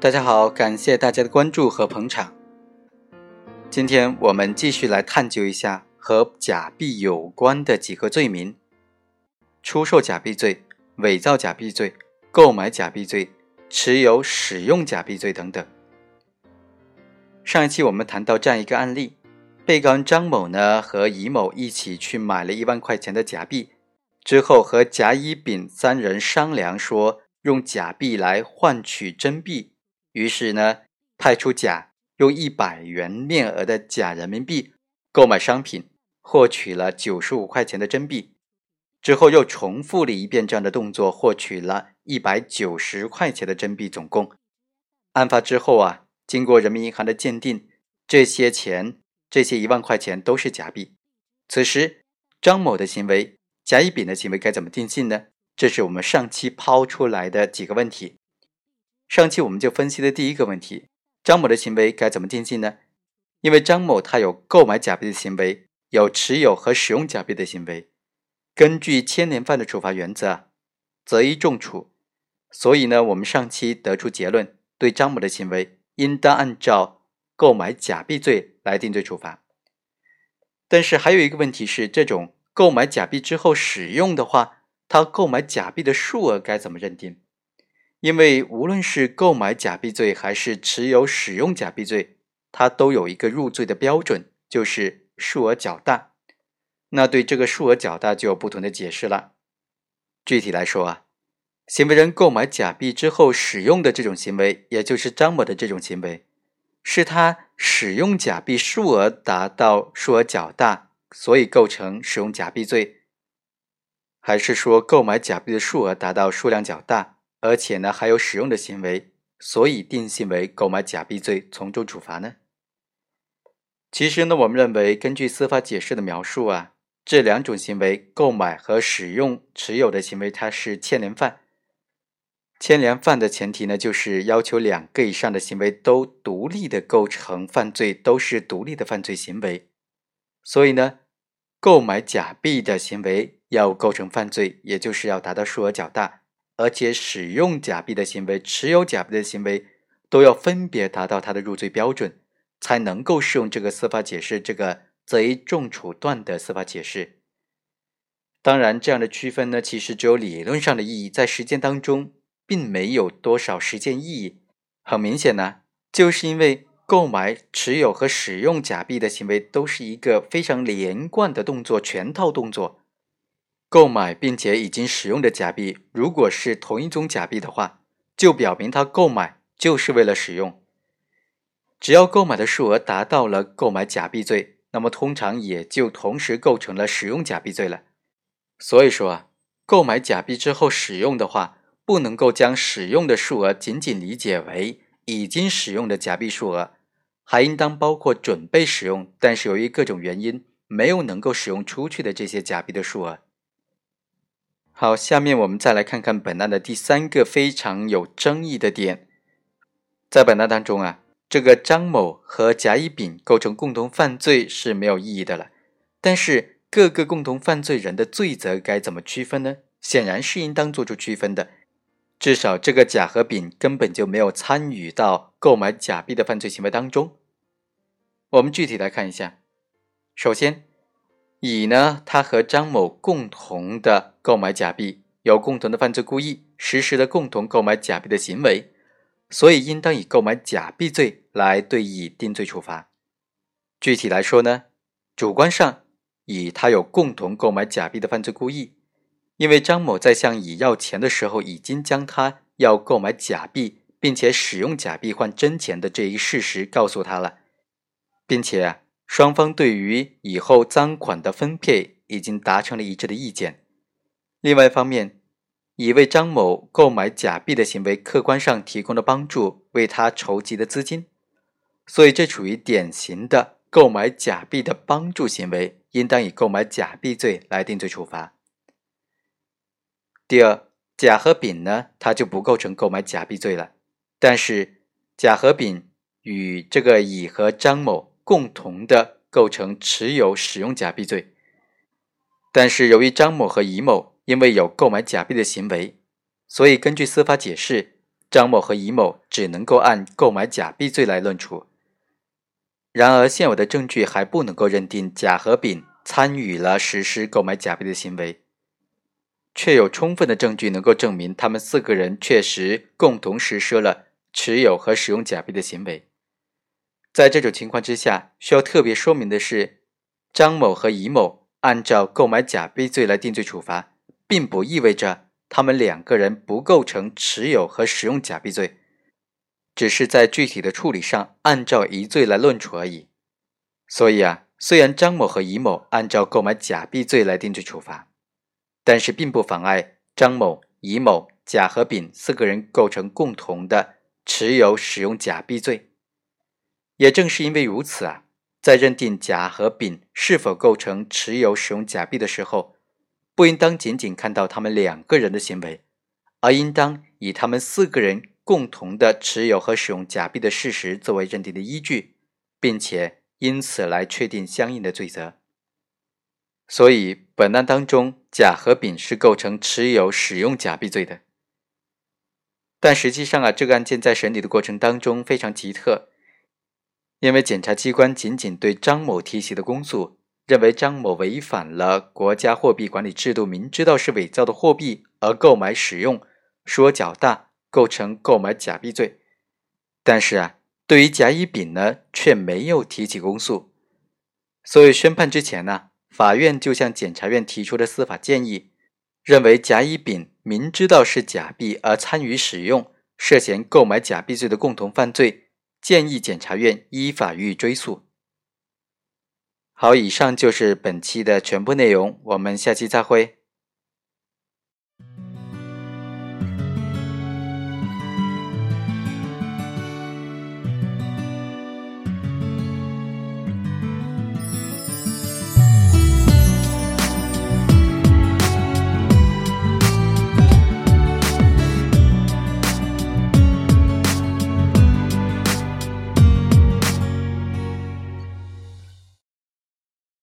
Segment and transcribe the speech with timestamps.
[0.00, 2.32] 大家好，感谢大家的关注和捧场。
[3.68, 8.56] 今天我们继续来探究一下和假币有关的几个罪名：
[9.62, 10.64] 出售假币罪、
[10.96, 11.92] 伪造假币罪、
[12.30, 13.28] 购买假币罪、
[13.68, 15.66] 持有、使用假币罪等等。
[17.44, 19.18] 上一期我们谈到这样一个案例：
[19.66, 23.72] 被告人张某呢和乙某一起去买了一万块钱的假币，
[24.24, 29.72] 之后和甲、乙、丙三人商量说用假币来换取真币，
[30.12, 30.82] 于是呢
[31.16, 31.88] 派出甲。
[32.20, 34.74] 用一百元面额的假人民币
[35.10, 35.88] 购买商品，
[36.20, 38.34] 获取了九十五块钱的真币，
[39.00, 43.88] 之后又重复了一遍这样的动作，获取了一百九十块钱的真币。
[43.88, 44.32] 总共，
[45.14, 47.66] 案发之后啊，经过人民银行的鉴定，
[48.06, 48.98] 这些钱，
[49.30, 50.92] 这些一万块钱都是假币。
[51.48, 52.02] 此时，
[52.42, 55.28] 张某的行为，甲乙丙的行为该怎么定性呢？
[55.56, 58.19] 这是我们上期抛出来的几个问题。
[59.10, 60.86] 上期我们就分析的第一个问题。
[61.24, 62.78] 张某的行为该怎么定性呢？
[63.40, 67.90] 因为张某他有购买假币的行为，有持有和使用假币的行为，
[68.54, 70.50] 根据牵连犯的处罚原则，
[71.04, 71.92] 择一重处。
[72.52, 77.02] 所以呢，我们上期得出结论，对张某的行为应当按照
[77.34, 79.42] 购买假币罪来定罪处罚。
[80.68, 87.20] 但是还有一个问题是，这种购买假币之后使用的话，他购买假币的数额该怎么认定？
[88.00, 92.16] 因为无论是购买假币罪还是持有使用假币罪，
[92.50, 96.12] 它都有一个入罪的标准，就是数额较大。
[96.90, 99.32] 那对这个数额较大就有不同的解释了。
[100.24, 101.04] 具体来说啊，
[101.66, 106.24] 行为人购买假币之后使用的这种行为，也就是张某的这种行为，
[106.82, 113.02] 是他使用假币数额达到数额较大，所以构成使用假币罪，
[114.18, 117.18] 还是说购买假币的数额达到数量较大？
[117.40, 122.36] 而且呢，还有使用的行为，所以定性为购买假币罪，从重处罚呢。
[123.90, 126.74] 其实呢，我们认为，根据司法解释的描述啊，
[127.04, 131.40] 这两种行为，购买和使用、持有的行为，它是牵连犯。
[132.60, 139.70] 牵连犯的前提呢，就是要求两个以上的行为都独立的构成犯罪，都是独立的犯罪行为。
[140.44, 141.00] 所以呢，
[141.58, 146.19] 购买假币的行为要构成犯罪，也就是要达到数额较大。
[146.60, 149.64] 而且使用假币的行为、持有假币的行为，
[150.10, 152.20] 都要分别达到它的入罪标准，
[152.60, 157.20] 才能够适用这个司法解释，这个择一重处断的司法解释。
[158.42, 162.12] 当然，这样的区分呢，其实只有理论上的意义，在实践当中
[162.46, 164.42] 并没有多少实践意义。
[164.82, 165.60] 很明显呢，
[165.90, 172.79] 就是因为购买、持有和使用假币的行为都是一个非常连贯的动作，全套动作。
[173.70, 177.82] 购买并且已经使用的假币，如果是同一种假币的话，
[178.16, 180.60] 就表明他购买就是为了使用。
[181.78, 187.82] 只要购买的数额达到了购买假币罪，那么通常也就同时构成了使用假币罪了。
[188.58, 189.26] 所以说啊，
[189.64, 196.72] 购买假币之后使用的话，不能够将使用的数额仅仅理解为已经使用的假币数额，
[197.22, 203.20] 还应当包括准备使用，但是由于各种原因没有能够使用出去的这些假币的数额。
[204.72, 209.08] 好，下面我们再来看看本案的第三个非常有争议的点。
[210.08, 215.50] 在本案当中啊，这个张某和甲、乙、丙构成共同犯罪是没有意义的了。
[216.00, 219.56] 但是各个共同犯罪人的罪责该怎么区分呢？
[219.80, 221.50] 显然是应当做出区分的。
[222.18, 227.16] 至少这个甲和丙根本就没有参与到购买假币的犯罪行为当中。
[228.30, 229.38] 我们具体来看一下，
[230.14, 230.69] 首先。
[231.40, 238.74] 乙呢，他和张某共同的购买假币，有共同的犯罪故意，实施的共同购买假币的行为，
[239.30, 242.90] 所以应当以购买假币罪来对乙定罪处罚。
[243.80, 244.64] 具体来说呢，
[245.16, 245.80] 主观上，
[246.26, 248.74] 乙他有共同购买假币的犯罪故意，
[249.38, 257.38] 因为张某在向乙要钱的时候，已经将他要购买假币，并且使用假币换真钱的这一事实告诉他了，
[258.26, 258.80] 并且。
[259.10, 263.66] 双方对于以后赃款的分配已经达成了一致的意见。
[264.40, 265.20] 另外一方面，
[265.74, 271.06] 乙为张某购买假币的行为客观上提供了帮助，为他筹集的资金，
[271.88, 278.36] 所以这属于典型的购买假币的帮助行为，应当以购买假币罪来定罪处罚。
[280.28, 283.72] 第二，甲和丙呢，他就不构成购买假币罪了，
[284.20, 284.84] 但是
[285.16, 285.90] 甲和丙
[286.22, 288.09] 与这个乙和张某。
[288.30, 291.34] 共同的构成持有、使用假币罪，
[292.52, 295.98] 但是由于张某和乙某因为有购买假币的行为，
[296.46, 297.98] 所以根据司法解释，
[298.30, 301.66] 张某和乙某只能够按购买假币罪来论处。
[302.92, 308.44] 然而，现有的证据还不能够认定甲和丙参与了实施购买假币的行为，
[309.56, 316.09] 却有充分的证据能够证明他们四个人确实共同实施了持有和使用假币的行为。
[317.12, 319.82] 在这种情况之下，需要特别说明的是，
[320.32, 323.94] 张某和乙某按照购买假币罪来定罪处罚，
[324.26, 328.76] 并不意味着他们两个人不构成持有和使用假币罪。
[329.74, 333.08] 只是在具体的处理上按照一罪来论处而已。
[333.88, 338.08] 所以啊，虽然张某和乙某按照购买假币罪来定罪处罚，
[338.84, 345.89] 但是并不妨碍张某、乙某、甲和丙四个人构成共同的持有、使用假币罪。
[347.00, 348.24] 也正是因为如此啊，
[348.60, 352.76] 在认定甲和丙是否构成持有、使用假币的时候，
[353.34, 355.82] 不应当仅仅看到他们两个人的行为，
[356.40, 358.22] 而应当以他们四个人。
[358.42, 362.16] 共同的持有和使用假币的事实作为认定的依据，
[362.58, 365.34] 并且因此来确定相应的罪责。
[366.66, 371.20] 所以，本案当中，甲和丙是构成持有、使用假币罪的。
[372.80, 376.08] 但实际上啊，这个案件在审理的过程当中非常奇特，
[377.20, 386.20] 因为检察机关仅仅对张某提起的公诉，认为张某违反了国家货币管理制度，明知道是伪造的货币而购买使用，
[386.64, 387.46] 数额较大。
[387.72, 389.20] 构成购买假币罪，
[390.02, 390.56] 但是啊，
[390.88, 393.72] 对于甲、乙、丙呢，却没有提起公诉。
[394.64, 398.72] 所以宣判之前呢，法院就向检察院提出了司法建议，
[399.22, 405.49] 认为甲、乙、丙明知道是假币而参与使用，涉嫌购买假币罪的共同犯罪，
[405.80, 408.06] 建议检察院依法予以追诉。
[409.72, 413.39] 好，以上就是本期的全部内容，我们下期再会。